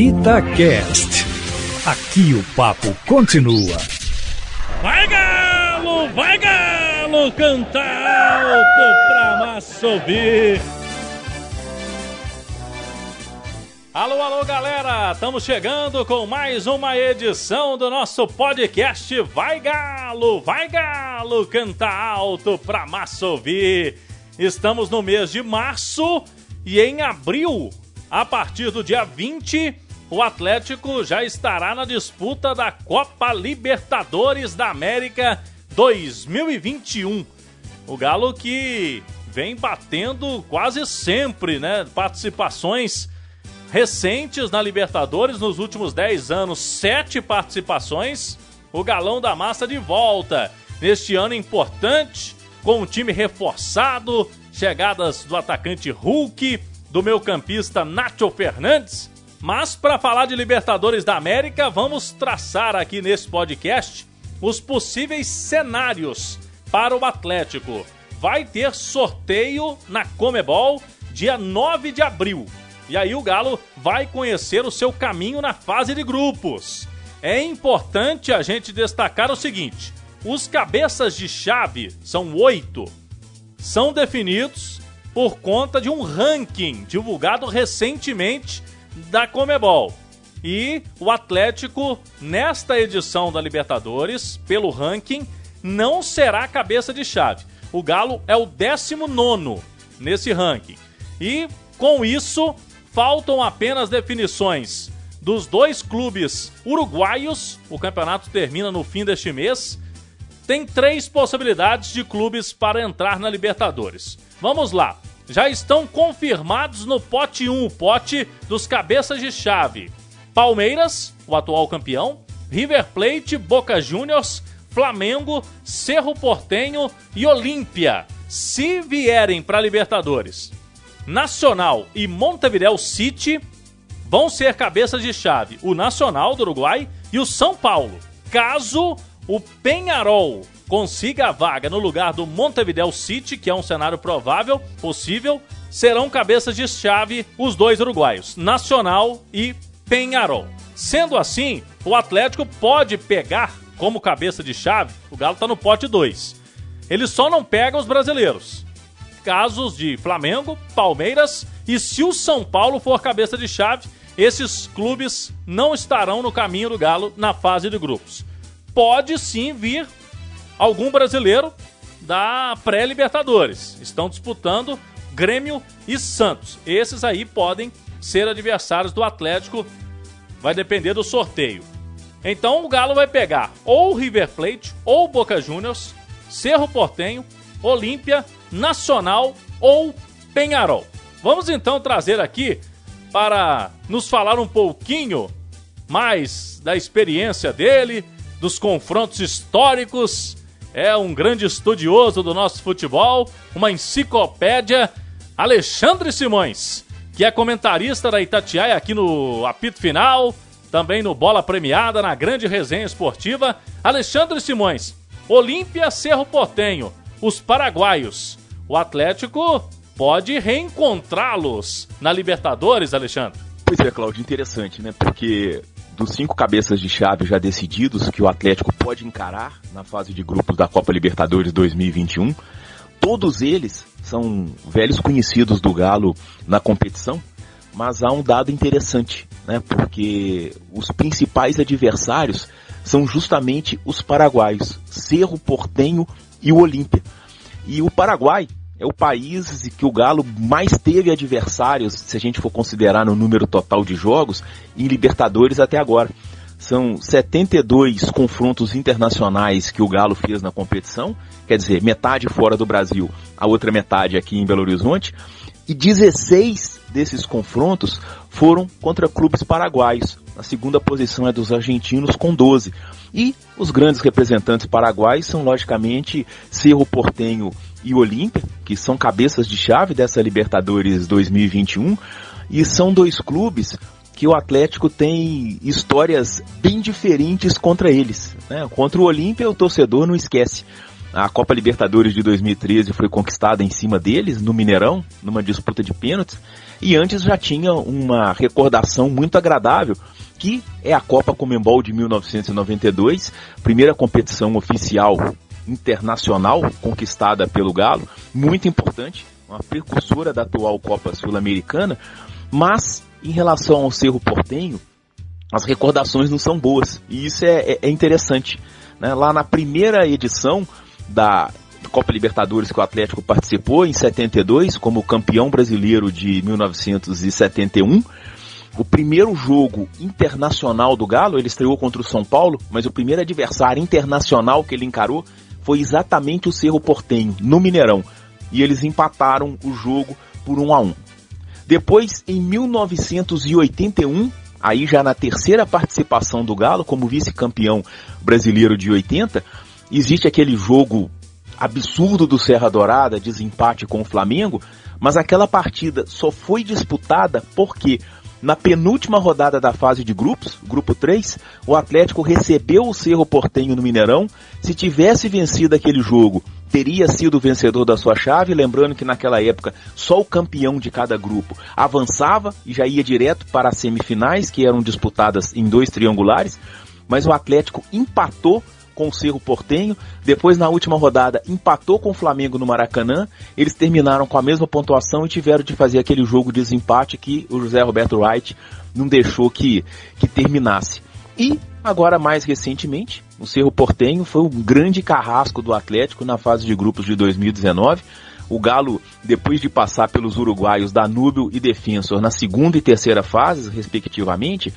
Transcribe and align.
Itacast. 0.00 1.26
Aqui 1.84 2.32
o 2.32 2.42
papo 2.56 2.96
continua. 3.06 3.76
Vai 4.80 5.06
galo, 5.06 6.08
vai 6.14 6.38
galo, 6.38 7.30
canta 7.32 7.80
alto 7.80 9.08
pra 9.08 9.36
massa 9.44 9.86
ouvir. 9.86 10.58
Alô, 13.92 14.22
alô, 14.22 14.42
galera! 14.42 15.12
Estamos 15.12 15.44
chegando 15.44 16.02
com 16.06 16.24
mais 16.24 16.66
uma 16.66 16.96
edição 16.96 17.76
do 17.76 17.90
nosso 17.90 18.26
podcast 18.26 19.20
Vai 19.20 19.60
Galo, 19.60 20.40
Vai 20.40 20.66
Galo, 20.66 21.44
canta 21.44 21.86
alto 21.86 22.56
pra 22.56 22.86
massa 22.86 23.26
ouvir. 23.26 23.98
Estamos 24.38 24.88
no 24.88 25.02
mês 25.02 25.30
de 25.30 25.42
março 25.42 26.24
e 26.64 26.80
em 26.80 27.02
abril, 27.02 27.68
a 28.10 28.24
partir 28.24 28.70
do 28.70 28.82
dia 28.82 29.04
20, 29.04 29.89
o 30.10 30.20
Atlético 30.20 31.04
já 31.04 31.22
estará 31.22 31.72
na 31.72 31.84
disputa 31.84 32.52
da 32.52 32.72
Copa 32.72 33.32
Libertadores 33.32 34.56
da 34.56 34.68
América 34.68 35.40
2021. 35.76 37.24
O 37.86 37.96
Galo 37.96 38.34
que 38.34 39.04
vem 39.28 39.54
batendo 39.54 40.44
quase 40.48 40.84
sempre, 40.84 41.60
né? 41.60 41.86
Participações 41.94 43.08
recentes 43.70 44.50
na 44.50 44.60
Libertadores 44.60 45.38
nos 45.38 45.60
últimos 45.60 45.94
10 45.94 46.32
anos, 46.32 46.58
sete 46.58 47.22
participações. 47.22 48.36
O 48.72 48.82
Galão 48.82 49.20
da 49.20 49.36
Massa 49.36 49.66
de 49.66 49.78
volta 49.78 50.50
neste 50.80 51.14
ano 51.14 51.34
importante, 51.34 52.34
com 52.64 52.82
um 52.82 52.86
time 52.86 53.12
reforçado, 53.12 54.28
chegadas 54.52 55.22
do 55.22 55.36
atacante 55.36 55.90
Hulk, 55.90 56.60
do 56.90 57.00
meu 57.00 57.20
campista 57.20 57.84
Nacho 57.84 58.28
Fernandes. 58.30 59.08
Mas 59.40 59.74
para 59.74 59.98
falar 59.98 60.26
de 60.26 60.36
Libertadores 60.36 61.02
da 61.02 61.16
América, 61.16 61.70
vamos 61.70 62.12
traçar 62.12 62.76
aqui 62.76 63.00
nesse 63.00 63.26
podcast 63.26 64.06
os 64.40 64.60
possíveis 64.60 65.26
cenários 65.26 66.38
para 66.70 66.94
o 66.94 67.04
Atlético. 67.04 67.86
Vai 68.20 68.44
ter 68.44 68.74
sorteio 68.74 69.78
na 69.88 70.04
Comebol 70.04 70.82
dia 71.12 71.38
9 71.38 71.90
de 71.90 72.02
abril. 72.02 72.44
E 72.86 72.98
aí 72.98 73.14
o 73.14 73.22
Galo 73.22 73.58
vai 73.78 74.06
conhecer 74.06 74.66
o 74.66 74.70
seu 74.70 74.92
caminho 74.92 75.40
na 75.40 75.54
fase 75.54 75.94
de 75.94 76.04
grupos. 76.04 76.86
É 77.22 77.42
importante 77.42 78.32
a 78.32 78.42
gente 78.42 78.72
destacar 78.74 79.30
o 79.30 79.36
seguinte: 79.36 79.94
os 80.22 80.46
cabeças 80.46 81.16
de 81.16 81.26
chave 81.26 81.94
são 82.02 82.34
oito, 82.34 82.84
são 83.58 83.90
definidos 83.90 84.82
por 85.14 85.38
conta 85.38 85.80
de 85.80 85.88
um 85.88 86.02
ranking 86.02 86.84
divulgado 86.84 87.46
recentemente 87.46 88.62
da 89.10 89.26
Comebol. 89.26 89.92
E 90.42 90.82
o 90.98 91.10
Atlético, 91.10 91.98
nesta 92.20 92.78
edição 92.78 93.30
da 93.30 93.40
Libertadores, 93.40 94.38
pelo 94.46 94.70
ranking, 94.70 95.26
não 95.62 96.02
será 96.02 96.48
cabeça 96.48 96.94
de 96.94 97.04
chave. 97.04 97.44
O 97.72 97.82
Galo 97.82 98.22
é 98.26 98.34
o 98.34 98.46
19 98.46 99.60
nesse 99.98 100.32
ranking. 100.32 100.76
E 101.20 101.46
com 101.76 102.04
isso, 102.04 102.54
faltam 102.92 103.42
apenas 103.42 103.88
definições 103.88 104.90
dos 105.20 105.46
dois 105.46 105.82
clubes 105.82 106.52
uruguaios. 106.64 107.58
O 107.68 107.78
campeonato 107.78 108.30
termina 108.30 108.72
no 108.72 108.82
fim 108.82 109.04
deste 109.04 109.32
mês. 109.32 109.78
Tem 110.46 110.66
três 110.66 111.08
possibilidades 111.08 111.92
de 111.92 112.02
clubes 112.02 112.52
para 112.52 112.82
entrar 112.82 113.20
na 113.20 113.30
Libertadores. 113.30 114.18
Vamos 114.40 114.72
lá. 114.72 114.98
Já 115.30 115.48
estão 115.48 115.86
confirmados 115.86 116.84
no 116.84 116.98
pote 116.98 117.48
1, 117.48 117.64
o 117.64 117.70
pote 117.70 118.26
dos 118.48 118.66
cabeças 118.66 119.20
de 119.20 119.30
chave. 119.30 119.88
Palmeiras, 120.34 121.14
o 121.24 121.36
atual 121.36 121.68
campeão, 121.68 122.18
River 122.50 122.84
Plate, 122.86 123.38
Boca 123.38 123.80
Juniors, 123.80 124.42
Flamengo, 124.70 125.44
Cerro 125.62 126.16
Portenho 126.16 126.90
e 127.14 127.28
Olímpia. 127.28 128.06
Se 128.28 128.80
vierem 128.80 129.40
para 129.40 129.60
Libertadores, 129.60 130.52
Nacional 131.06 131.86
e 131.94 132.08
Montevideo 132.08 132.76
City 132.76 133.40
vão 134.08 134.28
ser 134.28 134.54
cabeças 134.54 135.00
de 135.00 135.12
chave 135.12 135.60
o 135.62 135.76
Nacional 135.76 136.34
do 136.34 136.42
Uruguai 136.42 136.88
e 137.12 137.20
o 137.20 137.26
São 137.26 137.54
Paulo. 137.54 138.00
Caso 138.32 138.96
o 139.28 139.38
Penharol 139.38 140.42
consiga 140.70 141.26
a 141.26 141.32
vaga 141.32 141.68
no 141.68 141.80
lugar 141.80 142.12
do 142.12 142.24
Montevideo 142.24 142.92
City, 142.92 143.36
que 143.36 143.50
é 143.50 143.54
um 143.54 143.62
cenário 143.62 143.98
provável, 143.98 144.62
possível, 144.80 145.42
serão 145.68 146.08
cabeças 146.08 146.54
de 146.54 146.68
chave 146.68 147.26
os 147.36 147.56
dois 147.56 147.80
uruguaios, 147.80 148.36
Nacional 148.36 149.20
e 149.32 149.52
Penharol. 149.88 150.46
Sendo 150.76 151.16
assim, 151.16 151.64
o 151.84 151.96
Atlético 151.96 152.46
pode 152.46 152.96
pegar 152.96 153.52
como 153.76 154.00
cabeça 154.00 154.44
de 154.44 154.54
chave, 154.54 154.94
o 155.10 155.16
Galo 155.16 155.34
está 155.34 155.48
no 155.48 155.56
pote 155.56 155.88
2. 155.88 156.36
Ele 156.88 157.08
só 157.08 157.28
não 157.28 157.42
pega 157.42 157.76
os 157.76 157.86
brasileiros 157.86 158.64
casos 159.24 159.76
de 159.76 159.98
Flamengo, 159.98 160.56
Palmeiras 160.74 161.46
e 161.68 161.78
se 161.78 162.02
o 162.02 162.10
São 162.12 162.42
Paulo 162.42 162.80
for 162.80 163.02
cabeça 163.02 163.36
de 163.36 163.46
chave, 163.46 163.86
esses 164.16 164.66
clubes 164.68 165.30
não 165.46 165.74
estarão 165.74 166.22
no 166.22 166.32
caminho 166.32 166.70
do 166.70 166.78
Galo 166.78 167.12
na 167.18 167.34
fase 167.34 167.68
de 167.68 167.78
grupos. 167.78 168.24
Pode 168.72 169.18
sim 169.18 169.52
vir 169.52 169.86
algum 170.60 170.90
brasileiro 170.90 171.54
da 172.02 172.54
pré-Libertadores. 172.62 173.78
Estão 173.80 174.10
disputando 174.10 174.78
Grêmio 175.14 175.62
e 175.88 175.98
Santos. 175.98 176.58
Esses 176.66 177.02
aí 177.02 177.24
podem 177.24 177.72
ser 177.98 178.28
adversários 178.28 178.92
do 178.92 179.02
Atlético. 179.02 179.64
Vai 180.38 180.54
depender 180.54 180.92
do 180.92 181.02
sorteio. 181.02 181.64
Então 182.22 182.62
o 182.62 182.68
Galo 182.68 182.94
vai 182.94 183.06
pegar 183.06 183.50
ou 183.64 183.94
River 183.94 184.28
Plate, 184.28 184.74
ou 184.84 185.08
Boca 185.08 185.40
Juniors, 185.40 185.94
Cerro 186.28 186.68
Portenho, 186.68 187.24
Olímpia 187.62 188.22
Nacional 188.52 189.34
ou 189.58 189.94
Penharol. 190.34 190.86
Vamos 191.22 191.48
então 191.48 191.80
trazer 191.80 192.20
aqui 192.20 192.60
para 193.10 193.70
nos 193.88 194.08
falar 194.08 194.38
um 194.38 194.46
pouquinho 194.46 195.30
mais 195.88 196.60
da 196.62 196.76
experiência 196.76 197.50
dele, 197.50 198.04
dos 198.38 198.58
confrontos 198.58 199.20
históricos. 199.20 200.36
É 200.72 200.96
um 200.96 201.12
grande 201.12 201.44
estudioso 201.44 202.22
do 202.22 202.32
nosso 202.32 202.62
futebol, 202.62 203.28
uma 203.54 203.70
enciclopédia, 203.70 204.90
Alexandre 205.36 206.12
Simões, 206.12 206.84
que 207.16 207.24
é 207.24 207.30
comentarista 207.30 208.10
da 208.10 208.20
Itatiaia 208.20 208.76
aqui 208.76 208.94
no 208.94 209.44
apito 209.46 209.80
final, 209.80 210.34
também 210.70 211.02
no 211.02 211.14
Bola 211.14 211.42
Premiada, 211.42 212.00
na 212.00 212.14
grande 212.14 212.46
resenha 212.46 212.84
esportiva. 212.84 213.56
Alexandre 213.82 214.40
Simões, 214.40 214.94
Olímpia 215.28 215.90
Cerro 215.90 216.24
Portenho, 216.24 216.92
os 217.20 217.40
paraguaios. 217.40 218.38
O 218.68 218.76
Atlético 218.76 219.68
pode 219.96 220.38
reencontrá-los 220.38 221.88
na 222.00 222.12
Libertadores, 222.12 222.94
Alexandre. 222.94 223.40
Pois 223.64 223.78
é, 223.80 223.90
Claudio, 223.90 224.20
interessante, 224.20 224.80
né? 224.80 224.92
Porque 224.96 225.62
dos 226.00 226.14
cinco 226.14 226.34
cabeças 226.34 226.80
de 226.80 226.88
chave 226.88 227.26
já 227.26 227.38
decididos 227.38 228.08
que 228.08 228.22
o 228.22 228.28
Atlético 228.28 228.72
pode 228.72 229.06
encarar 229.06 229.60
na 229.74 229.84
fase 229.84 230.14
de 230.14 230.22
grupos 230.22 230.56
da 230.56 230.66
Copa 230.66 230.90
Libertadores 230.92 231.52
2021, 231.52 232.34
todos 232.98 233.42
eles 233.42 233.84
são 234.02 234.46
velhos 234.66 234.98
conhecidos 234.98 235.60
do 235.60 235.74
Galo 235.74 236.14
na 236.48 236.58
competição, 236.58 237.22
mas 237.74 238.02
há 238.02 238.10
um 238.10 238.22
dado 238.22 238.50
interessante, 238.50 239.28
né? 239.46 239.60
Porque 239.60 240.56
os 240.72 240.90
principais 240.90 241.60
adversários 241.60 242.48
são 242.82 243.06
justamente 243.06 243.78
os 243.84 244.00
paraguaios, 244.00 244.80
Cerro 244.86 245.38
Portenho 245.38 246.08
e 246.40 246.50
o 246.50 246.60
Olímpia. 246.60 247.02
E 247.66 247.82
o 247.82 247.90
Paraguai 247.90 248.48
é 248.80 248.86
o 248.86 248.92
país 248.94 249.68
que 249.76 249.84
o 249.84 249.92
Galo 249.92 250.24
mais 250.38 250.72
teve 250.78 251.10
adversários, 251.10 251.92
se 251.92 252.16
a 252.16 252.20
gente 252.20 252.40
for 252.40 252.50
considerar 252.50 253.04
no 253.04 253.14
número 253.14 253.46
total 253.46 253.84
de 253.84 253.94
jogos, 253.94 254.42
em 254.74 254.86
Libertadores 254.86 255.60
até 255.60 255.76
agora. 255.76 256.08
São 256.58 256.96
72 256.96 258.10
confrontos 258.10 258.74
internacionais 258.74 259.70
que 259.70 259.82
o 259.82 259.88
Galo 259.88 260.14
fez 260.14 260.40
na 260.40 260.50
competição, 260.50 261.14
quer 261.46 261.58
dizer, 261.58 261.82
metade 261.82 262.26
fora 262.28 262.56
do 262.56 262.64
Brasil, 262.64 263.10
a 263.36 263.46
outra 263.46 263.70
metade 263.70 264.16
aqui 264.16 264.38
em 264.38 264.46
Belo 264.46 264.62
Horizonte, 264.62 265.14
e 265.68 265.74
16 265.74 266.80
desses 266.88 267.24
confrontos 267.24 268.00
foram 268.30 268.66
contra 268.80 269.08
clubes 269.08 269.42
paraguaios. 269.42 270.18
A 270.36 270.42
segunda 270.42 270.80
posição 270.80 271.28
é 271.28 271.32
dos 271.32 271.52
argentinos 271.52 272.16
com 272.16 272.34
12. 272.34 272.72
E 273.12 273.34
os 273.58 273.70
grandes 273.70 274.00
representantes 274.00 274.66
paraguaios 274.66 275.26
são, 275.26 275.44
logicamente, 275.44 276.26
Cerro 276.50 276.86
Portenho 276.86 277.52
e 277.82 277.94
Olímpia, 277.94 278.42
que 278.64 278.76
são 278.76 278.96
cabeças 278.96 279.46
de 279.46 279.56
chave 279.56 279.94
dessa 279.94 280.20
Libertadores 280.22 281.06
2021. 281.06 281.96
E 282.50 282.64
são 282.64 282.92
dois 282.92 283.20
clubes 283.20 283.76
que 284.14 284.26
o 284.26 284.34
Atlético 284.34 284.90
tem 284.90 285.58
histórias 285.62 286.42
bem 286.60 286.80
diferentes 286.80 287.56
contra 287.56 287.90
eles. 287.90 288.36
Né? 288.50 288.68
Contra 288.70 289.00
o 289.00 289.04
Olímpia, 289.04 289.48
o 289.48 289.54
torcedor 289.54 290.06
não 290.06 290.14
esquece. 290.14 290.64
A 291.12 291.28
Copa 291.28 291.54
Libertadores 291.54 292.14
de 292.14 292.22
2013 292.22 292.92
foi 292.92 293.08
conquistada 293.08 293.64
em 293.64 293.70
cima 293.70 293.98
deles, 293.98 294.40
no 294.40 294.52
Mineirão, 294.52 295.04
numa 295.22 295.42
disputa 295.42 295.82
de 295.82 295.92
pênaltis. 295.92 296.38
E 296.80 296.94
antes 296.96 297.22
já 297.22 297.36
tinha 297.36 297.72
uma 297.72 298.32
recordação 298.32 299.10
muito 299.10 299.36
agradável, 299.36 299.96
que 300.38 300.62
é 300.84 300.92
a 300.92 301.00
Copa 301.00 301.34
Comembol 301.34 301.82
de 301.82 301.92
1992, 301.92 303.32
primeira 303.62 303.94
competição 303.94 304.54
oficial 304.54 305.16
internacional 305.66 306.62
conquistada 306.80 307.46
pelo 307.46 307.72
Galo, 307.72 308.08
muito 308.34 308.68
importante, 308.68 309.26
uma 309.48 309.58
precursora 309.58 310.32
da 310.32 310.42
atual 310.42 310.78
Copa 310.78 311.14
Sul-Americana, 311.14 311.98
mas 312.50 313.02
em 313.22 313.30
relação 313.30 313.82
ao 313.82 313.90
Cerro 313.90 314.20
Portenho, 314.20 314.80
as 315.52 315.64
recordações 315.64 316.30
não 316.30 316.38
são 316.38 316.58
boas, 316.58 317.02
e 317.08 317.26
isso 317.26 317.44
é, 317.44 317.72
é, 317.72 317.78
é 317.82 317.90
interessante. 317.90 318.58
Né? 319.00 319.12
Lá 319.14 319.32
na 319.32 319.42
primeira 319.42 320.06
edição 320.06 320.66
da 321.08 321.50
Copa 321.90 322.12
Libertadores 322.12 322.70
que 322.70 322.78
o 322.78 322.82
Atlético 322.82 323.20
participou, 323.20 323.84
em 323.84 323.92
72, 323.92 324.78
como 324.78 325.02
campeão 325.02 325.50
brasileiro 325.50 326.12
de 326.12 326.42
1971, 326.42 328.02
o 328.78 328.84
primeiro 328.84 329.34
jogo 329.34 329.88
internacional 329.98 330.96
do 330.96 331.06
Galo, 331.06 331.38
ele 331.38 331.48
estreou 331.48 331.76
contra 331.76 332.00
o 332.00 332.04
São 332.04 332.24
Paulo, 332.24 332.58
mas 332.70 332.86
o 332.86 332.90
primeiro 332.90 333.20
adversário 333.20 333.82
internacional 333.82 334.62
que 334.62 334.74
ele 334.74 334.84
encarou 334.84 335.24
foi 335.62 335.80
exatamente 335.80 336.48
o 336.48 336.52
Cerro 336.52 336.80
Portenho, 336.80 337.36
no 337.40 337.60
Mineirão. 337.60 338.04
E 338.52 338.62
eles 338.62 338.82
empataram 338.82 339.56
o 339.64 339.72
jogo 339.72 340.16
por 340.44 340.58
1 340.58 340.74
a 340.74 340.80
1. 340.80 340.94
Depois, 341.66 342.24
em 342.26 342.40
1981, 342.40 344.30
aí 344.60 344.86
já 344.86 345.02
na 345.02 345.14
terceira 345.14 345.64
participação 345.64 346.44
do 346.44 346.56
Galo 346.56 346.84
como 346.84 347.06
vice-campeão 347.06 347.84
brasileiro 348.20 348.76
de 348.76 348.90
80, 348.90 349.44
existe 349.90 350.26
aquele 350.26 350.56
jogo 350.56 351.10
absurdo 351.56 352.26
do 352.26 352.38
Serra 352.38 352.68
Dourada, 352.68 353.20
desempate 353.20 353.86
com 353.86 354.00
o 354.00 354.04
Flamengo, 354.04 354.60
mas 354.98 355.16
aquela 355.16 355.46
partida 355.46 356.04
só 356.06 356.30
foi 356.30 356.64
disputada 356.64 357.42
porque 357.54 358.00
na 358.42 358.56
penúltima 358.56 359.18
rodada 359.18 359.60
da 359.60 359.72
fase 359.72 360.02
de 360.02 360.14
grupos, 360.14 360.58
grupo 360.66 360.94
3, 360.94 361.38
o 361.66 361.76
Atlético 361.76 362.22
recebeu 362.22 362.88
o 362.88 362.94
Cerro 362.94 363.26
Portenho 363.26 363.76
no 363.76 363.82
Mineirão. 363.82 364.26
Se 364.62 364.74
tivesse 364.74 365.28
vencido 365.28 365.74
aquele 365.74 366.00
jogo, 366.00 366.42
teria 366.70 367.06
sido 367.08 367.36
o 367.36 367.40
vencedor 367.40 367.84
da 367.84 367.96
sua 367.96 368.14
chave, 368.14 368.54
lembrando 368.54 368.94
que 368.94 369.04
naquela 369.04 369.42
época 369.42 369.74
só 369.94 370.20
o 370.20 370.24
campeão 370.24 370.78
de 370.78 370.90
cada 370.90 371.16
grupo 371.16 371.56
avançava 371.76 372.54
e 372.64 372.72
já 372.72 372.86
ia 372.86 373.04
direto 373.04 373.44
para 373.46 373.68
as 373.68 373.76
semifinais, 373.76 374.50
que 374.50 374.66
eram 374.66 374.80
disputadas 374.80 375.54
em 375.54 375.68
dois 375.68 375.90
triangulares, 375.90 376.58
mas 377.08 377.26
o 377.26 377.32
Atlético 377.32 377.82
empatou 377.92 378.62
com 379.00 379.08
o 379.08 379.12
Cerro 379.14 379.40
Portenho, 379.40 379.96
depois 380.22 380.58
na 380.58 380.68
última 380.68 380.94
rodada 380.94 381.40
empatou 381.48 381.98
com 381.98 382.10
o 382.10 382.14
Flamengo 382.14 382.58
no 382.58 382.66
Maracanã, 382.66 383.26
eles 383.56 383.72
terminaram 383.72 384.26
com 384.26 384.36
a 384.36 384.42
mesma 384.42 384.66
pontuação 384.66 385.24
e 385.24 385.28
tiveram 385.28 385.64
de 385.64 385.74
fazer 385.74 385.98
aquele 385.98 386.22
jogo 386.22 386.52
de 386.52 386.60
desempate 386.60 387.16
que 387.16 387.46
o 387.48 387.58
José 387.60 387.80
Roberto 387.80 388.18
Wright 388.18 388.54
não 388.94 389.08
deixou 389.08 389.50
que, 389.50 389.82
que 390.18 390.28
terminasse. 390.28 391.00
E 391.38 391.58
agora 391.82 392.18
mais 392.18 392.44
recentemente, 392.44 393.24
o 393.38 393.46
Cerro 393.46 393.72
Portenho 393.72 394.22
foi 394.22 394.42
um 394.42 394.50
grande 394.50 395.00
carrasco 395.00 395.62
do 395.62 395.72
Atlético 395.72 396.22
na 396.22 396.36
fase 396.36 396.66
de 396.66 396.74
grupos 396.74 397.06
de 397.06 397.16
2019. 397.16 398.02
O 398.50 398.60
Galo, 398.60 399.00
depois 399.24 399.62
de 399.62 399.70
passar 399.70 400.10
pelos 400.10 400.36
uruguaios 400.36 400.92
Danúbio 400.92 401.48
e 401.54 401.58
Defensor 401.58 402.20
na 402.20 402.30
segunda 402.30 402.76
e 402.76 402.82
terceira 402.82 403.22
fases, 403.22 403.68
respectivamente, 403.68 404.74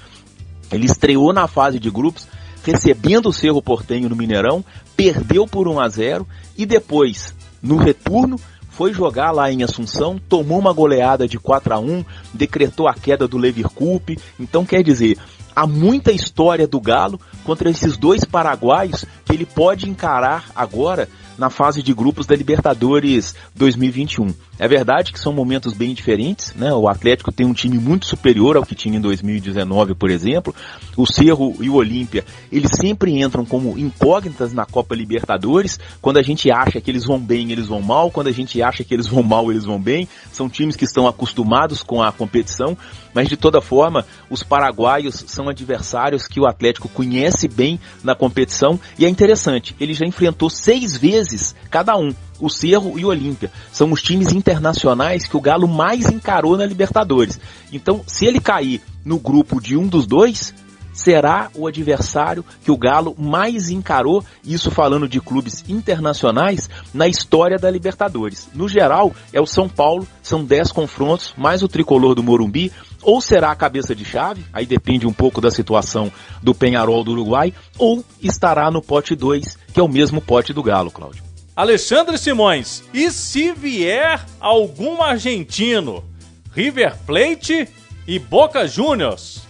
ele 0.72 0.86
estreou 0.86 1.34
na 1.34 1.46
fase 1.46 1.78
de 1.78 1.92
grupos 1.92 2.26
recebendo 2.64 3.30
o 3.30 3.34
Cerro 3.34 3.62
Portenho 3.62 4.10
no 4.10 4.16
Mineirão, 4.16 4.64
perdeu 4.96 5.46
por 5.46 5.68
1 5.68 5.80
a 5.80 5.90
0 5.90 6.28
e 6.58 6.66
depois, 6.66 7.36
no 7.62 7.78
retorno, 7.78 8.40
foi 8.70 8.92
jogar 8.92 9.32
lá 9.32 9.52
em 9.52 9.64
Assunção, 9.64 10.20
tomou 10.28 10.58
uma 10.58 10.74
goleada 10.74 11.28
de 11.28 11.38
4 11.38 11.76
a 11.76 11.80
1, 11.80 12.04
decretou 12.34 12.88
a 12.88 12.94
queda 12.94 13.28
do 13.28 13.38
Leverkusen. 13.38 14.18
Então 14.40 14.66
quer 14.66 14.82
dizer, 14.82 15.18
há 15.56 15.68
muita 15.68 16.12
história 16.12 16.68
do 16.68 16.82
Galo 16.82 17.20
contra 17.44 17.70
esses 17.70 17.98
dois 17.98 18.26
paraguaios 18.26 19.06
que 19.26 19.34
ele 19.34 19.46
pode 19.46 19.88
encarar 19.88 20.46
agora 20.56 21.08
na 21.38 21.50
fase 21.50 21.82
de 21.82 21.94
grupos 21.94 22.26
da 22.26 22.36
Libertadores 22.36 23.36
2021. 23.56 24.34
É 24.60 24.68
verdade 24.68 25.12
que 25.12 25.20
são 25.20 25.34
momentos 25.34 25.74
bem 25.74 25.94
diferentes, 25.94 26.54
né? 26.56 26.72
O 26.74 26.88
Atlético 26.88 27.32
tem 27.32 27.46
um 27.46 27.54
time 27.54 27.78
muito 27.80 28.06
superior 28.06 28.56
ao 28.56 28.66
que 28.66 28.76
tinha 28.76 28.98
em 28.98 29.02
2019, 29.02 29.96
por 29.96 30.12
exemplo. 30.12 30.54
O 30.96 31.06
Cerro 31.06 31.56
e 31.60 31.70
o 31.70 31.76
Olímpia, 31.76 32.24
eles 32.52 32.72
sempre 32.80 33.20
entram 33.20 33.44
como 33.44 33.78
incógnitas 33.78 34.54
na 34.54 34.66
Copa 34.66 34.96
Libertadores. 34.96 35.80
Quando 36.02 36.18
a 36.18 36.22
gente 36.22 36.52
acha 36.52 36.80
que 36.80 36.92
eles 36.92 37.04
vão 37.04 37.20
bem, 37.20 37.52
eles 37.52 37.68
vão 37.68 37.82
mal. 37.82 38.12
Quando 38.12 38.28
a 38.28 38.32
gente 38.32 38.62
acha 38.62 38.84
que 38.84 38.94
eles 38.94 39.08
vão 39.08 39.24
mal, 39.24 39.52
eles 39.52 39.66
vão 39.66 39.82
bem. 39.82 40.08
São 40.32 40.48
times 40.48 40.76
que 40.76 40.86
estão 40.86 41.08
acostumados 41.08 41.82
com 41.82 42.02
a 42.02 42.12
competição, 42.12 42.78
mas 43.14 43.28
de 43.28 43.36
toda 43.36 43.60
forma, 43.60 44.06
os 44.30 44.44
paraguaios 44.44 45.24
são 45.28 45.50
adversários 45.50 46.28
que 46.28 46.40
o 46.40 46.46
Atlético 46.46 46.88
conhece 46.90 47.48
bem 47.48 47.80
na 48.04 48.16
competição 48.16 48.80
e 48.98 49.06
é 49.06 49.10
interessante, 49.10 49.76
ele 49.80 49.94
já 49.94 50.06
enfrentou 50.06 50.50
seis 50.50 50.98
vezes 50.98 51.23
cada 51.70 51.96
um 51.98 52.14
o 52.40 52.50
Cerro 52.50 53.00
e 53.00 53.06
o 53.06 53.10
Olímpia. 53.10 53.52
São 53.72 53.92
os 53.92 54.02
times 54.02 54.32
internacionais 54.32 55.26
que 55.26 55.38
o 55.38 55.42
Galo 55.42 55.68
mais 55.68 56.10
encarou 56.10 56.58
na 56.58 56.66
Libertadores. 56.66 57.40
Então, 57.72 58.02
se 58.06 58.26
ele 58.26 58.40
cair 58.40 58.82
no 59.06 59.18
grupo 59.18 59.62
de 59.62 59.78
um 59.78 59.88
dos 59.88 60.06
dois, 60.06 60.54
será 60.94 61.50
o 61.56 61.68
adversário 61.68 62.46
que 62.64 62.72
o 62.72 62.78
Galo 62.78 63.16
mais 63.18 63.70
encarou, 63.70 64.24
isso 64.46 64.72
falando 64.72 65.08
de 65.10 65.20
clubes 65.20 65.66
internacionais, 65.68 66.70
na 66.94 67.08
história 67.08 67.58
da 67.58 67.70
Libertadores. 67.70 68.48
No 68.54 68.70
geral, 68.70 69.12
é 69.34 69.42
o 69.42 69.46
São 69.46 69.68
Paulo, 69.68 70.08
são 70.22 70.46
10 70.46 70.72
confrontos, 70.72 71.34
mais 71.36 71.64
o 71.64 71.68
tricolor 71.68 72.14
do 72.14 72.24
Morumbi, 72.24 72.72
ou 73.02 73.20
será 73.20 73.52
a 73.52 73.56
cabeça 73.56 73.94
de 73.94 74.06
chave, 74.06 74.46
aí 74.54 74.66
depende 74.66 75.06
um 75.06 75.12
pouco 75.12 75.42
da 75.42 75.52
situação 75.52 76.12
do 76.42 76.54
Penharol 76.54 77.04
do 77.04 77.12
Uruguai, 77.12 77.54
ou 77.78 78.06
estará 78.22 78.72
no 78.72 78.82
pote 78.82 79.16
2, 79.16 79.58
que 79.74 79.80
é 79.80 79.84
o 79.84 79.90
mesmo 79.90 80.22
pote 80.22 80.54
do 80.54 80.64
Galo, 80.64 80.92
Cláudio. 80.92 81.24
Alexandre 81.56 82.18
Simões, 82.18 82.84
e 82.94 83.12
se 83.12 83.52
vier 83.52 84.26
algum 84.40 85.04
argentino, 85.04 86.04
River 86.52 86.96
Plate 87.06 87.68
e 88.08 88.18
Boca 88.18 88.68
Juniors 88.68 89.44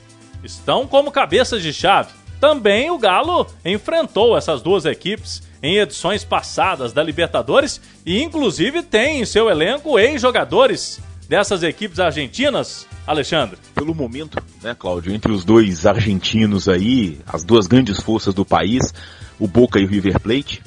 estão 0.44 0.88
como 0.88 1.12
cabeças 1.12 1.62
de 1.62 1.74
chave. 1.74 2.12
Também 2.40 2.92
o 2.92 2.98
Galo 2.98 3.48
enfrentou 3.64 4.38
essas 4.38 4.62
duas 4.62 4.86
equipes 4.86 5.42
em 5.62 5.78
edições 5.78 6.26
passadas 6.26 6.92
da 6.92 7.02
Libertadores 7.02 7.80
e 8.06 8.22
inclusive 8.22 8.84
tem 8.84 9.22
em 9.22 9.26
seu 9.26 9.50
elenco 9.50 9.98
ex-jogadores 9.98 11.00
dessas 11.30 11.64
equipes 11.64 12.00
argentinas, 12.00 12.86
Alexandre? 13.08 13.58
Pelo 13.74 13.96
momento, 13.96 14.44
né, 14.62 14.76
Cláudio, 14.78 15.14
entre 15.14 15.32
os 15.32 15.46
dois 15.46 15.86
argentinos 15.86 16.68
aí, 16.68 17.20
as 17.26 17.44
duas 17.44 17.66
grandes 17.66 18.02
forças 18.02 18.34
do 18.34 18.44
país, 18.44 18.94
o 19.40 19.48
Boca 19.48 19.80
e 19.80 19.86
o 19.86 19.88
River 19.88 20.20
Plate, 20.20 20.62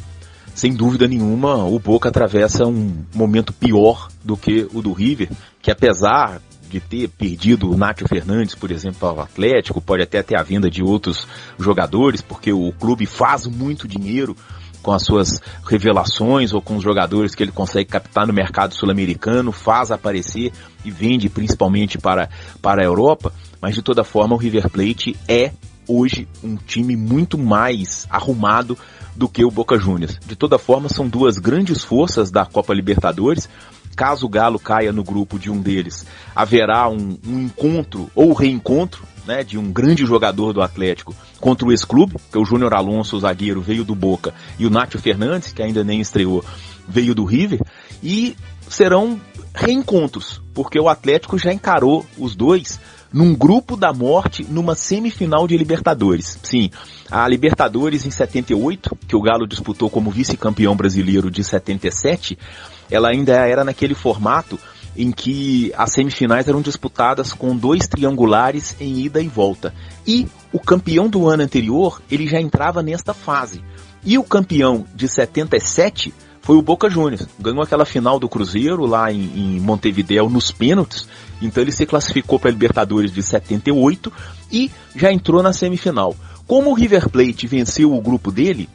sem 0.54 0.72
dúvida 0.72 1.06
nenhuma, 1.06 1.66
o 1.66 1.78
Boca 1.78 2.08
atravessa 2.08 2.66
um 2.66 3.04
momento 3.14 3.52
pior 3.52 4.08
do 4.24 4.36
que 4.36 4.66
o 4.72 4.80
do 4.80 4.94
River, 4.94 5.28
que 5.60 5.70
apesar 5.70 6.40
de 6.68 6.80
ter 6.80 7.08
perdido 7.08 7.70
o 7.70 7.76
Nátio 7.76 8.06
Fernandes, 8.08 8.54
por 8.54 8.70
exemplo, 8.70 9.08
ao 9.08 9.20
Atlético, 9.20 9.80
pode 9.80 10.02
até 10.02 10.22
ter 10.22 10.38
a 10.38 10.42
venda 10.42 10.70
de 10.70 10.82
outros 10.82 11.26
jogadores, 11.58 12.20
porque 12.20 12.52
o 12.52 12.72
clube 12.72 13.06
faz 13.06 13.46
muito 13.46 13.88
dinheiro 13.88 14.36
com 14.82 14.92
as 14.92 15.02
suas 15.02 15.40
revelações 15.64 16.52
ou 16.52 16.62
com 16.62 16.76
os 16.76 16.82
jogadores 16.82 17.34
que 17.34 17.42
ele 17.42 17.50
consegue 17.50 17.90
captar 17.90 18.26
no 18.26 18.32
mercado 18.32 18.74
sul-americano, 18.74 19.50
faz 19.50 19.90
aparecer 19.90 20.52
e 20.84 20.90
vende 20.90 21.28
principalmente 21.28 21.98
para, 21.98 22.28
para 22.62 22.82
a 22.82 22.84
Europa, 22.84 23.32
mas 23.60 23.74
de 23.74 23.82
toda 23.82 24.04
forma 24.04 24.34
o 24.36 24.38
River 24.38 24.70
Plate 24.70 25.16
é 25.26 25.52
hoje 25.88 26.28
um 26.42 26.56
time 26.56 26.96
muito 26.96 27.38
mais 27.38 28.06
arrumado 28.10 28.78
do 29.16 29.28
que 29.28 29.44
o 29.44 29.50
Boca 29.50 29.78
Juniors. 29.78 30.18
De 30.26 30.36
toda 30.36 30.58
forma, 30.58 30.88
são 30.88 31.08
duas 31.08 31.38
grandes 31.38 31.82
forças 31.82 32.30
da 32.30 32.44
Copa 32.44 32.74
Libertadores. 32.74 33.48
Caso 33.96 34.26
o 34.26 34.28
Galo 34.28 34.58
caia 34.58 34.92
no 34.92 35.02
grupo 35.02 35.38
de 35.38 35.50
um 35.50 35.60
deles, 35.60 36.06
haverá 36.34 36.88
um, 36.88 37.18
um 37.26 37.40
encontro 37.40 38.10
ou 38.14 38.34
reencontro 38.34 39.02
né, 39.26 39.42
de 39.42 39.58
um 39.58 39.72
grande 39.72 40.04
jogador 40.04 40.52
do 40.52 40.62
Atlético 40.62 41.14
contra 41.40 41.66
o 41.66 41.72
ex-clube, 41.72 42.16
que 42.30 42.36
é 42.36 42.40
o 42.40 42.44
Júnior 42.44 42.74
Alonso, 42.74 43.16
o 43.16 43.20
zagueiro, 43.20 43.60
veio 43.60 43.84
do 43.84 43.94
Boca, 43.94 44.32
e 44.58 44.66
o 44.66 44.70
Nátio 44.70 45.00
Fernandes, 45.00 45.52
que 45.52 45.62
ainda 45.62 45.82
nem 45.82 46.00
estreou, 46.00 46.44
veio 46.86 47.14
do 47.14 47.24
River, 47.24 47.60
e 48.02 48.36
serão 48.68 49.20
reencontros, 49.54 50.42
porque 50.54 50.78
o 50.78 50.88
Atlético 50.88 51.38
já 51.38 51.52
encarou 51.52 52.04
os 52.18 52.36
dois 52.36 52.78
num 53.12 53.34
grupo 53.34 53.76
da 53.76 53.92
morte 53.92 54.44
numa 54.44 54.74
semifinal 54.74 55.46
de 55.46 55.56
Libertadores. 55.56 56.38
Sim, 56.42 56.70
a 57.10 57.26
Libertadores 57.26 58.04
em 58.04 58.10
78, 58.10 58.96
que 59.08 59.16
o 59.16 59.22
Galo 59.22 59.46
disputou 59.46 59.88
como 59.88 60.10
vice-campeão 60.10 60.76
brasileiro 60.76 61.30
de 61.30 61.42
77, 61.42 62.38
ela 62.90 63.08
ainda 63.08 63.32
era 63.32 63.64
naquele 63.64 63.94
formato 63.94 64.58
em 64.96 65.12
que 65.12 65.72
as 65.76 65.92
semifinais 65.92 66.48
eram 66.48 66.62
disputadas 66.62 67.32
com 67.32 67.54
dois 67.56 67.86
triangulares 67.86 68.76
em 68.80 69.00
ida 69.00 69.20
e 69.20 69.28
volta. 69.28 69.74
E 70.06 70.26
o 70.52 70.58
campeão 70.58 71.08
do 71.08 71.28
ano 71.28 71.42
anterior, 71.42 72.00
ele 72.10 72.26
já 72.26 72.40
entrava 72.40 72.82
nesta 72.82 73.12
fase. 73.12 73.62
E 74.04 74.16
o 74.16 74.24
campeão 74.24 74.86
de 74.94 75.06
77 75.06 76.14
foi 76.40 76.56
o 76.56 76.62
Boca 76.62 76.88
Juniors. 76.88 77.26
Ganhou 77.38 77.60
aquela 77.60 77.84
final 77.84 78.18
do 78.18 78.28
Cruzeiro 78.28 78.86
lá 78.86 79.12
em, 79.12 79.20
em 79.34 79.60
Montevideo 79.60 80.30
nos 80.30 80.52
pênaltis. 80.52 81.06
Então 81.42 81.62
ele 81.62 81.72
se 81.72 81.84
classificou 81.84 82.38
para 82.38 82.48
a 82.48 82.52
Libertadores 82.52 83.12
de 83.12 83.22
78 83.22 84.12
e 84.50 84.70
já 84.94 85.12
entrou 85.12 85.42
na 85.42 85.52
semifinal. 85.52 86.16
Como 86.46 86.70
o 86.70 86.74
River 86.74 87.10
Plate 87.10 87.46
venceu 87.48 87.92
o 87.92 88.00
grupo 88.00 88.30
dele, 88.30 88.68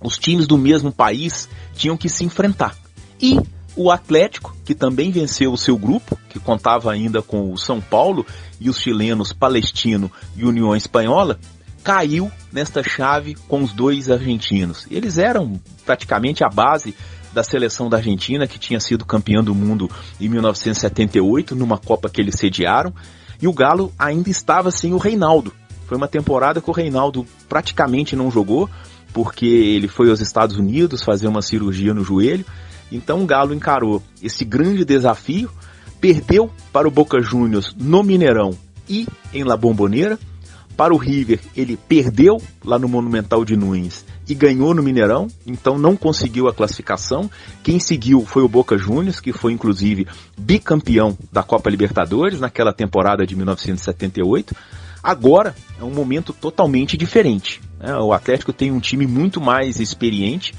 os 0.00 0.16
times 0.16 0.46
do 0.46 0.56
mesmo 0.56 0.92
país 0.92 1.48
tinham 1.74 1.96
que 1.96 2.08
se 2.08 2.24
enfrentar. 2.24 2.76
E 3.22 3.38
o 3.76 3.90
Atlético, 3.90 4.54
que 4.64 4.74
também 4.74 5.10
venceu 5.10 5.52
o 5.52 5.56
seu 5.56 5.78
grupo, 5.78 6.18
que 6.28 6.40
contava 6.40 6.92
ainda 6.92 7.22
com 7.22 7.52
o 7.52 7.56
São 7.56 7.80
Paulo 7.80 8.26
e 8.60 8.68
os 8.68 8.78
chilenos 8.78 9.32
Palestino 9.32 10.10
e 10.36 10.44
União 10.44 10.74
Espanhola, 10.74 11.38
caiu 11.82 12.30
nesta 12.52 12.82
chave 12.82 13.34
com 13.48 13.62
os 13.62 13.72
dois 13.72 14.10
argentinos. 14.10 14.86
Eles 14.90 15.18
eram 15.18 15.60
praticamente 15.86 16.44
a 16.44 16.48
base 16.48 16.94
da 17.32 17.42
seleção 17.42 17.88
da 17.88 17.96
Argentina, 17.96 18.46
que 18.46 18.58
tinha 18.58 18.78
sido 18.78 19.06
campeã 19.06 19.42
do 19.42 19.54
mundo 19.54 19.90
em 20.20 20.28
1978, 20.28 21.54
numa 21.56 21.78
Copa 21.78 22.10
que 22.10 22.20
eles 22.20 22.34
sediaram, 22.34 22.92
e 23.40 23.48
o 23.48 23.52
Galo 23.52 23.92
ainda 23.98 24.28
estava 24.28 24.70
sem 24.70 24.92
o 24.92 24.98
Reinaldo. 24.98 25.52
Foi 25.86 25.96
uma 25.96 26.08
temporada 26.08 26.60
que 26.60 26.70
o 26.70 26.74
Reinaldo 26.74 27.26
praticamente 27.48 28.14
não 28.14 28.30
jogou, 28.30 28.68
porque 29.12 29.46
ele 29.46 29.88
foi 29.88 30.10
aos 30.10 30.20
Estados 30.20 30.56
Unidos 30.56 31.02
fazer 31.02 31.26
uma 31.26 31.42
cirurgia 31.42 31.92
no 31.92 32.04
joelho. 32.04 32.44
Então 32.92 33.22
o 33.22 33.26
Galo 33.26 33.54
encarou 33.54 34.02
esse 34.22 34.44
grande 34.44 34.84
desafio, 34.84 35.50
perdeu 36.00 36.50
para 36.72 36.86
o 36.86 36.90
Boca 36.90 37.20
Juniors 37.20 37.74
no 37.78 38.02
Mineirão 38.02 38.56
e 38.88 39.06
em 39.32 39.44
La 39.44 39.56
Bombonera, 39.56 40.18
para 40.76 40.94
o 40.94 40.96
River, 40.96 41.38
ele 41.54 41.76
perdeu 41.76 42.40
lá 42.64 42.78
no 42.78 42.88
Monumental 42.88 43.44
de 43.44 43.56
Nunes 43.56 44.04
e 44.28 44.34
ganhou 44.34 44.74
no 44.74 44.82
Mineirão, 44.82 45.28
então 45.46 45.78
não 45.78 45.96
conseguiu 45.96 46.48
a 46.48 46.54
classificação. 46.54 47.30
Quem 47.62 47.78
seguiu 47.78 48.24
foi 48.24 48.42
o 48.42 48.48
Boca 48.48 48.78
Juniors, 48.78 49.20
que 49.20 49.32
foi 49.32 49.52
inclusive 49.52 50.06
bicampeão 50.36 51.16
da 51.30 51.42
Copa 51.42 51.68
Libertadores 51.68 52.40
naquela 52.40 52.72
temporada 52.72 53.26
de 53.26 53.36
1978. 53.36 54.56
Agora 55.02 55.54
é 55.78 55.84
um 55.84 55.90
momento 55.90 56.32
totalmente 56.32 56.96
diferente. 56.96 57.60
Né? 57.78 57.94
O 57.98 58.12
Atlético 58.12 58.52
tem 58.52 58.72
um 58.72 58.80
time 58.80 59.06
muito 59.06 59.40
mais 59.40 59.78
experiente, 59.78 60.54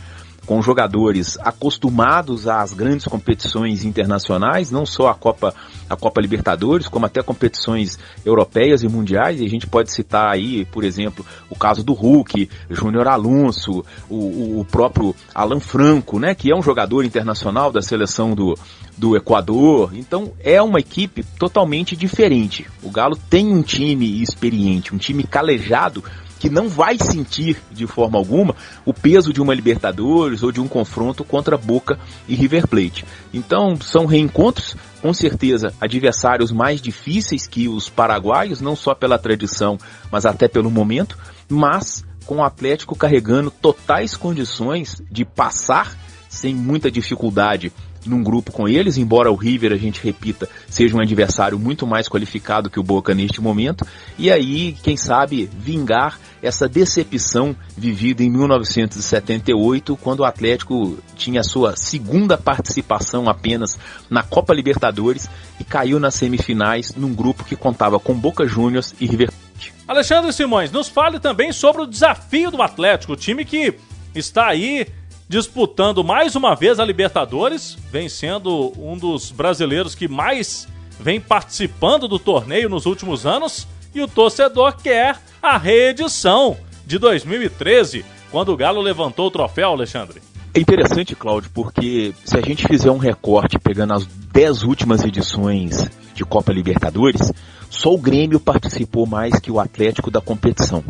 com 0.45 0.61
jogadores 0.61 1.37
acostumados 1.39 2.47
às 2.47 2.73
grandes 2.73 3.05
competições 3.05 3.85
internacionais, 3.85 4.71
não 4.71 4.85
só 4.85 5.09
a 5.09 5.15
Copa, 5.15 5.53
a 5.89 5.95
Copa 5.95 6.21
Libertadores, 6.21 6.87
como 6.87 7.05
até 7.05 7.21
competições 7.21 7.97
europeias 8.25 8.83
e 8.83 8.87
mundiais. 8.87 9.39
E 9.39 9.45
a 9.45 9.49
gente 9.49 9.67
pode 9.67 9.91
citar 9.91 10.31
aí, 10.31 10.65
por 10.65 10.83
exemplo, 10.83 11.25
o 11.49 11.55
caso 11.55 11.83
do 11.83 11.93
Hulk, 11.93 12.49
Júnior 12.69 13.07
Alonso, 13.07 13.85
o, 14.09 14.59
o, 14.59 14.65
próprio 14.65 15.15
Alan 15.33 15.59
Franco, 15.59 16.19
né, 16.19 16.35
que 16.35 16.51
é 16.51 16.55
um 16.55 16.61
jogador 16.61 17.05
internacional 17.05 17.71
da 17.71 17.81
seleção 17.81 18.35
do, 18.35 18.57
do 18.97 19.15
Equador. 19.15 19.91
Então 19.93 20.33
é 20.39 20.61
uma 20.61 20.79
equipe 20.79 21.23
totalmente 21.39 21.95
diferente. 21.95 22.67
O 22.81 22.91
Galo 22.91 23.17
tem 23.29 23.47
um 23.47 23.61
time 23.61 24.21
experiente, 24.21 24.93
um 24.93 24.97
time 24.97 25.23
calejado 25.23 26.03
que 26.43 26.49
não 26.49 26.67
vai 26.67 26.97
sentir 26.97 27.55
de 27.71 27.87
forma 27.87 28.17
alguma 28.17 28.53
o 28.85 28.93
peso 28.93 29.31
de 29.31 29.41
uma 29.41 29.53
Libertadores 29.53 30.43
ou 30.43 30.51
de 30.51 30.59
um 30.59 30.67
confronto 30.67 31.23
contra 31.23 31.57
Boca 31.57 31.97
e 32.27 32.35
River 32.35 32.67
Plate. 32.67 33.05
Então 33.33 33.79
são 33.79 34.05
reencontros, 34.05 34.75
com 35.01 35.13
certeza 35.13 35.73
adversários 35.79 36.51
mais 36.51 36.81
difíceis 36.81 37.47
que 37.47 37.69
os 37.69 37.87
paraguaios, 37.87 38.59
não 38.59 38.75
só 38.75 38.93
pela 38.93 39.17
tradição, 39.17 39.77
mas 40.11 40.25
até 40.25 40.49
pelo 40.49 40.69
momento, 40.69 41.17
mas 41.47 42.03
com 42.25 42.39
o 42.39 42.43
Atlético 42.43 42.93
carregando 42.93 43.49
totais 43.49 44.17
condições 44.17 45.01
de 45.09 45.23
passar 45.23 45.97
sem 46.27 46.53
muita 46.53 46.91
dificuldade 46.91 47.71
num 48.05 48.23
grupo 48.23 48.51
com 48.51 48.67
eles, 48.67 48.97
embora 48.97 49.31
o 49.31 49.35
River, 49.35 49.71
a 49.71 49.77
gente 49.77 50.03
repita, 50.03 50.49
seja 50.67 50.95
um 50.95 51.01
adversário 51.01 51.57
muito 51.57 51.85
mais 51.87 52.07
qualificado 52.07 52.69
que 52.69 52.79
o 52.79 52.83
Boca 52.83 53.13
neste 53.13 53.41
momento, 53.41 53.85
e 54.17 54.31
aí, 54.31 54.73
quem 54.83 54.97
sabe, 54.97 55.49
vingar 55.57 56.19
essa 56.43 56.67
decepção 56.67 57.55
vivida 57.75 58.21
em 58.21 58.29
1978, 58.29 59.95
quando 59.95 60.19
o 60.19 60.25
Atlético 60.25 60.99
tinha 61.15 61.41
sua 61.41 61.77
segunda 61.77 62.37
participação 62.37 63.29
apenas 63.29 63.79
na 64.09 64.21
Copa 64.21 64.53
Libertadores 64.53 65.29
e 65.57 65.63
caiu 65.63 66.01
nas 66.01 66.15
semifinais 66.15 66.93
num 66.95 67.13
grupo 67.13 67.45
que 67.45 67.55
contava 67.55 67.97
com 67.97 68.13
Boca 68.13 68.45
Juniors 68.45 68.93
e 68.99 69.05
River 69.05 69.31
Plate. 69.31 69.73
Alexandre 69.87 70.33
Simões, 70.33 70.69
nos 70.69 70.89
fale 70.89 71.17
também 71.17 71.53
sobre 71.53 71.81
o 71.81 71.87
desafio 71.87 72.51
do 72.51 72.61
Atlético, 72.61 73.13
o 73.13 73.17
time 73.17 73.45
que 73.45 73.73
está 74.13 74.47
aí 74.47 74.85
disputando 75.29 76.03
mais 76.03 76.35
uma 76.35 76.55
vez 76.55 76.77
a 76.77 76.85
Libertadores, 76.85 77.77
vem 77.89 78.09
sendo 78.09 78.73
um 78.77 78.97
dos 78.97 79.31
brasileiros 79.31 79.95
que 79.95 80.09
mais 80.09 80.67
vem 80.99 81.21
participando 81.21 82.07
do 82.07 82.19
torneio 82.19 82.67
nos 82.67 82.85
últimos 82.85 83.25
anos, 83.25 83.65
e 83.95 84.01
o 84.01 84.07
torcedor 84.07 84.75
quer 84.81 85.17
a 85.43 85.57
reedição 85.57 86.55
de 86.87 86.97
2013, 86.97 88.05
quando 88.31 88.53
o 88.53 88.55
Galo 88.55 88.79
levantou 88.79 89.27
o 89.27 89.31
troféu, 89.31 89.71
Alexandre. 89.71 90.21
É 90.53 90.59
interessante, 90.59 91.15
Cláudio, 91.15 91.51
porque 91.53 92.13
se 92.23 92.37
a 92.37 92.41
gente 92.41 92.65
fizer 92.65 92.89
um 92.89 92.97
recorte 92.97 93.59
pegando 93.59 93.93
as 93.93 94.05
10 94.05 94.63
últimas 94.63 95.03
edições 95.03 95.89
de 96.13 96.23
Copa 96.23 96.53
Libertadores, 96.53 97.33
só 97.69 97.93
o 97.93 97.97
Grêmio 97.97 98.39
participou 98.39 99.05
mais 99.05 99.37
que 99.41 99.51
o 99.51 99.59
Atlético 99.59 100.09
da 100.09 100.21
competição. 100.21 100.81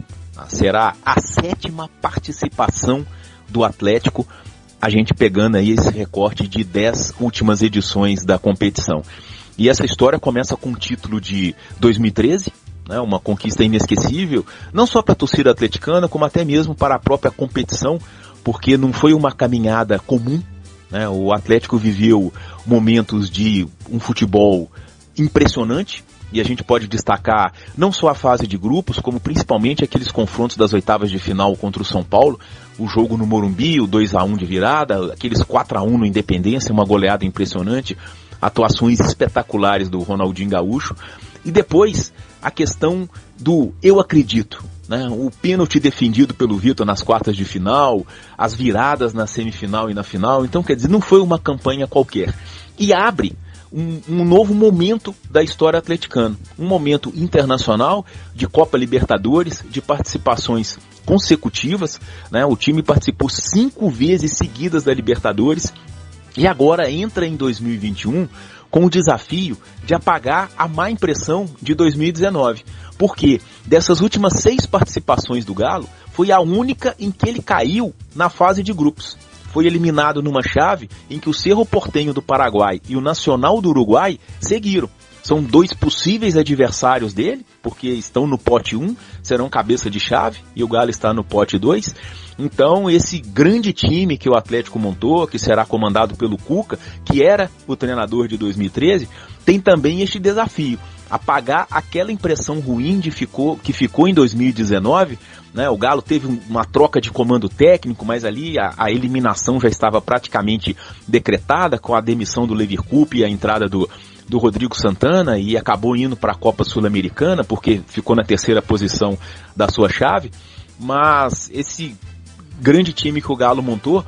Será 0.49 0.93
a 1.03 1.19
sétima 1.19 1.89
participação 1.99 3.03
do 3.49 3.63
Atlético, 3.63 4.27
a 4.79 4.87
gente 4.87 5.15
pegando 5.15 5.55
aí 5.55 5.71
esse 5.71 5.89
recorte 5.89 6.47
de 6.47 6.63
10 6.63 7.15
últimas 7.19 7.63
edições 7.63 8.23
da 8.23 8.37
competição. 8.37 9.01
E 9.57 9.67
essa 9.67 9.85
história 9.85 10.19
começa 10.19 10.55
com 10.55 10.71
o 10.71 10.75
título 10.75 11.19
de 11.19 11.55
2013, 11.79 12.51
né, 12.87 12.99
uma 12.99 13.19
conquista 13.19 13.63
inesquecível, 13.63 14.45
não 14.71 14.85
só 14.85 15.01
para 15.01 15.13
a 15.13 15.15
torcida 15.15 15.51
atleticana, 15.51 16.07
como 16.07 16.25
até 16.25 16.43
mesmo 16.43 16.75
para 16.75 16.95
a 16.95 16.99
própria 16.99 17.31
competição, 17.31 17.99
porque 18.43 18.77
não 18.77 18.91
foi 18.91 19.13
uma 19.13 19.31
caminhada 19.31 19.99
comum. 19.99 20.41
Né, 20.91 21.07
o 21.09 21.33
Atlético 21.33 21.77
viveu 21.77 22.31
momentos 22.65 23.29
de 23.29 23.67
um 23.89 23.99
futebol 23.99 24.69
impressionante, 25.17 26.03
e 26.33 26.41
a 26.41 26.43
gente 26.43 26.63
pode 26.63 26.87
destacar 26.87 27.53
não 27.77 27.91
só 27.91 28.09
a 28.09 28.15
fase 28.15 28.47
de 28.47 28.57
grupos, 28.57 28.99
como 28.99 29.19
principalmente 29.19 29.83
aqueles 29.83 30.11
confrontos 30.11 30.57
das 30.57 30.73
oitavas 30.73 31.11
de 31.11 31.19
final 31.19 31.55
contra 31.55 31.83
o 31.83 31.85
São 31.85 32.03
Paulo, 32.03 32.39
o 32.79 32.87
jogo 32.87 33.15
no 33.15 33.27
Morumbi, 33.27 33.79
o 33.79 33.85
2 33.85 34.15
a 34.15 34.23
1 34.23 34.37
de 34.37 34.45
virada, 34.45 35.13
aqueles 35.13 35.43
4 35.43 35.77
a 35.77 35.83
1 35.83 35.97
no 35.99 36.05
Independência, 36.05 36.73
uma 36.73 36.83
goleada 36.83 37.23
impressionante, 37.23 37.95
atuações 38.41 38.99
espetaculares 38.99 39.89
do 39.89 39.99
Ronaldinho 39.99 40.49
Gaúcho, 40.49 40.95
e 41.45 41.51
depois 41.51 42.13
a 42.41 42.51
questão 42.51 43.09
do 43.39 43.73
eu 43.81 43.99
acredito, 43.99 44.63
né? 44.87 45.07
O 45.09 45.31
pênalti 45.41 45.79
defendido 45.79 46.33
pelo 46.33 46.57
Vitor 46.57 46.85
nas 46.85 47.01
quartas 47.01 47.35
de 47.35 47.45
final, 47.45 48.05
as 48.37 48.53
viradas 48.53 49.13
na 49.13 49.27
semifinal 49.27 49.89
e 49.89 49.93
na 49.93 50.03
final. 50.03 50.45
Então, 50.45 50.63
quer 50.63 50.75
dizer, 50.75 50.89
não 50.89 51.01
foi 51.01 51.21
uma 51.21 51.39
campanha 51.39 51.87
qualquer. 51.87 52.33
E 52.77 52.93
abre 52.93 53.33
um, 53.71 53.99
um, 54.07 54.25
novo 54.25 54.53
momento 54.53 55.15
da 55.29 55.41
história 55.41 55.79
atleticana. 55.79 56.37
Um 56.59 56.67
momento 56.67 57.11
internacional 57.15 58.05
de 58.35 58.47
Copa 58.47 58.77
Libertadores, 58.77 59.63
de 59.69 59.81
participações 59.81 60.77
consecutivas. 61.05 61.99
Né? 62.29 62.45
O 62.45 62.55
time 62.55 62.83
participou 62.83 63.29
cinco 63.29 63.89
vezes 63.89 64.33
seguidas 64.33 64.83
da 64.83 64.93
Libertadores 64.93 65.73
e 66.37 66.47
agora 66.47 66.89
entra 66.89 67.25
em 67.25 67.35
2021 67.35 68.27
com 68.73 68.85
o 68.85 68.89
desafio 68.89 69.55
de 69.85 69.93
apagar 69.93 70.49
a 70.57 70.67
má 70.67 70.89
impressão 70.89 71.47
de 71.61 71.75
2019. 71.75 72.65
Porque 72.97 73.39
dessas 73.63 74.01
últimas 74.01 74.41
seis 74.41 74.65
participações 74.65 75.45
do 75.45 75.53
Galo, 75.53 75.87
foi 76.11 76.31
a 76.31 76.39
única 76.39 76.95
em 76.99 77.11
que 77.11 77.29
ele 77.29 77.39
caiu 77.39 77.93
na 78.15 78.29
fase 78.29 78.63
de 78.63 78.73
grupos 78.73 79.15
foi 79.51 79.67
eliminado 79.67 80.23
numa 80.23 80.41
chave 80.41 80.89
em 81.07 81.19
que 81.19 81.29
o 81.29 81.33
Cerro 81.33 81.63
Portenho 81.63 82.11
do 82.11 82.23
Paraguai 82.23 82.81
e 82.89 82.95
o 82.95 83.01
Nacional 83.01 83.61
do 83.61 83.69
Uruguai 83.69 84.19
seguiram. 84.41 84.89
São 85.23 85.41
dois 85.41 85.73
possíveis 85.73 86.35
adversários 86.35 87.13
dele, 87.13 87.45
porque 87.61 87.87
estão 87.87 88.27
no 88.27 88.37
pote 88.37 88.75
1, 88.75 88.93
serão 89.23 89.49
cabeça 89.49 89.89
de 89.89 89.97
chave, 89.97 90.39
e 90.53 90.61
o 90.63 90.67
Galo 90.67 90.89
está 90.89 91.13
no 91.13 91.23
pote 91.23 91.57
2. 91.57 91.95
Então, 92.37 92.89
esse 92.89 93.19
grande 93.19 93.71
time 93.71 94.17
que 94.17 94.29
o 94.29 94.35
Atlético 94.35 94.77
montou, 94.77 95.25
que 95.25 95.39
será 95.39 95.65
comandado 95.65 96.15
pelo 96.15 96.37
Cuca, 96.37 96.77
que 97.05 97.23
era 97.23 97.49
o 97.65 97.75
treinador 97.75 98.27
de 98.27 98.37
2013, 98.37 99.07
tem 99.45 99.61
também 99.61 100.01
este 100.01 100.19
desafio: 100.19 100.77
apagar 101.09 101.67
aquela 101.71 102.11
impressão 102.11 102.59
ruim 102.59 102.99
de 102.99 103.09
ficou, 103.09 103.57
que 103.57 103.71
ficou 103.71 104.09
em 104.09 104.13
2019 104.13 105.17
né? 105.53 105.69
O 105.69 105.77
Galo 105.77 106.01
teve 106.01 106.41
uma 106.49 106.65
troca 106.65 106.99
de 106.99 107.11
comando 107.11 107.47
técnico, 107.47 108.03
mas 108.03 108.25
ali 108.25 108.57
a, 108.57 108.73
a 108.75 108.91
eliminação 108.91 109.59
já 109.59 109.69
estava 109.69 110.01
praticamente 110.01 110.75
decretada 111.07 111.77
com 111.77 111.93
a 111.93 112.01
demissão 112.01 112.47
do 112.47 112.55
Leverkusen 112.55 113.19
e 113.19 113.23
a 113.23 113.29
entrada 113.29 113.69
do, 113.69 113.87
do 114.27 114.37
Rodrigo 114.37 114.75
Santana 114.75 115.37
e 115.37 115.57
acabou 115.57 115.95
indo 115.95 116.15
para 116.15 116.31
a 116.33 116.37
Copa 116.37 116.63
Sul-Americana 116.63 117.43
porque 117.43 117.81
ficou 117.87 118.15
na 118.15 118.23
terceira 118.23 118.61
posição 118.61 119.17
da 119.55 119.69
sua 119.69 119.89
chave. 119.89 120.31
Mas 120.79 121.49
esse 121.53 121.95
grande 122.59 122.93
time 122.93 123.21
que 123.21 123.31
o 123.31 123.35
Galo 123.35 123.61
montou 123.61 124.05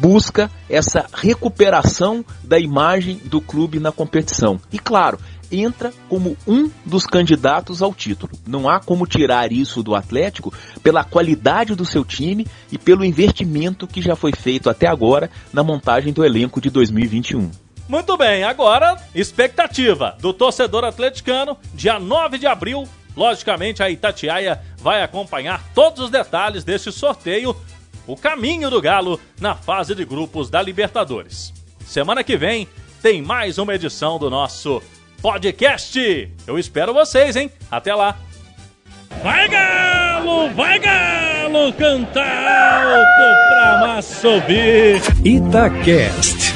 busca 0.00 0.50
essa 0.68 1.06
recuperação 1.12 2.24
da 2.42 2.58
imagem 2.58 3.20
do 3.24 3.40
clube 3.40 3.80
na 3.80 3.92
competição. 3.92 4.60
E 4.72 4.78
claro, 4.78 5.18
entra 5.50 5.92
como 6.08 6.36
um 6.46 6.70
dos 6.84 7.06
candidatos 7.06 7.82
ao 7.82 7.94
título. 7.94 8.32
Não 8.46 8.68
há 8.68 8.80
como 8.80 9.06
tirar 9.06 9.52
isso 9.52 9.82
do 9.82 9.94
Atlético 9.94 10.52
pela 10.82 11.04
qualidade 11.04 11.74
do 11.74 11.84
seu 11.84 12.04
time 12.04 12.46
e 12.70 12.78
pelo 12.78 13.04
investimento 13.04 13.86
que 13.86 14.02
já 14.02 14.16
foi 14.16 14.32
feito 14.32 14.68
até 14.68 14.86
agora 14.88 15.30
na 15.52 15.62
montagem 15.62 16.12
do 16.12 16.24
elenco 16.24 16.60
de 16.60 16.70
2021. 16.70 17.65
Muito 17.88 18.16
bem, 18.16 18.42
agora 18.42 18.96
expectativa 19.14 20.16
do 20.20 20.32
torcedor 20.32 20.84
atleticano, 20.84 21.56
dia 21.72 21.98
9 22.00 22.38
de 22.38 22.46
abril. 22.46 22.88
Logicamente, 23.16 23.82
a 23.82 23.88
Itatiaia 23.88 24.60
vai 24.78 25.02
acompanhar 25.02 25.62
todos 25.74 26.04
os 26.04 26.10
detalhes 26.10 26.64
deste 26.64 26.90
sorteio, 26.92 27.56
o 28.06 28.16
caminho 28.16 28.68
do 28.68 28.80
Galo 28.80 29.20
na 29.40 29.54
fase 29.54 29.94
de 29.94 30.04
grupos 30.04 30.50
da 30.50 30.60
Libertadores. 30.60 31.52
Semana 31.86 32.24
que 32.24 32.36
vem 32.36 32.68
tem 33.00 33.22
mais 33.22 33.56
uma 33.56 33.74
edição 33.74 34.18
do 34.18 34.28
nosso 34.28 34.82
podcast. 35.22 36.30
Eu 36.46 36.58
espero 36.58 36.92
vocês, 36.92 37.36
hein? 37.36 37.50
Até 37.70 37.94
lá. 37.94 38.16
Vai 39.22 39.48
Galo, 39.48 40.50
vai 40.54 40.78
Galo, 40.78 41.72
cantar 41.72 42.82
alto 42.82 43.48
pra 43.48 43.86
massa 43.86 44.20
subir. 44.20 45.00
Itacast. 45.24 46.55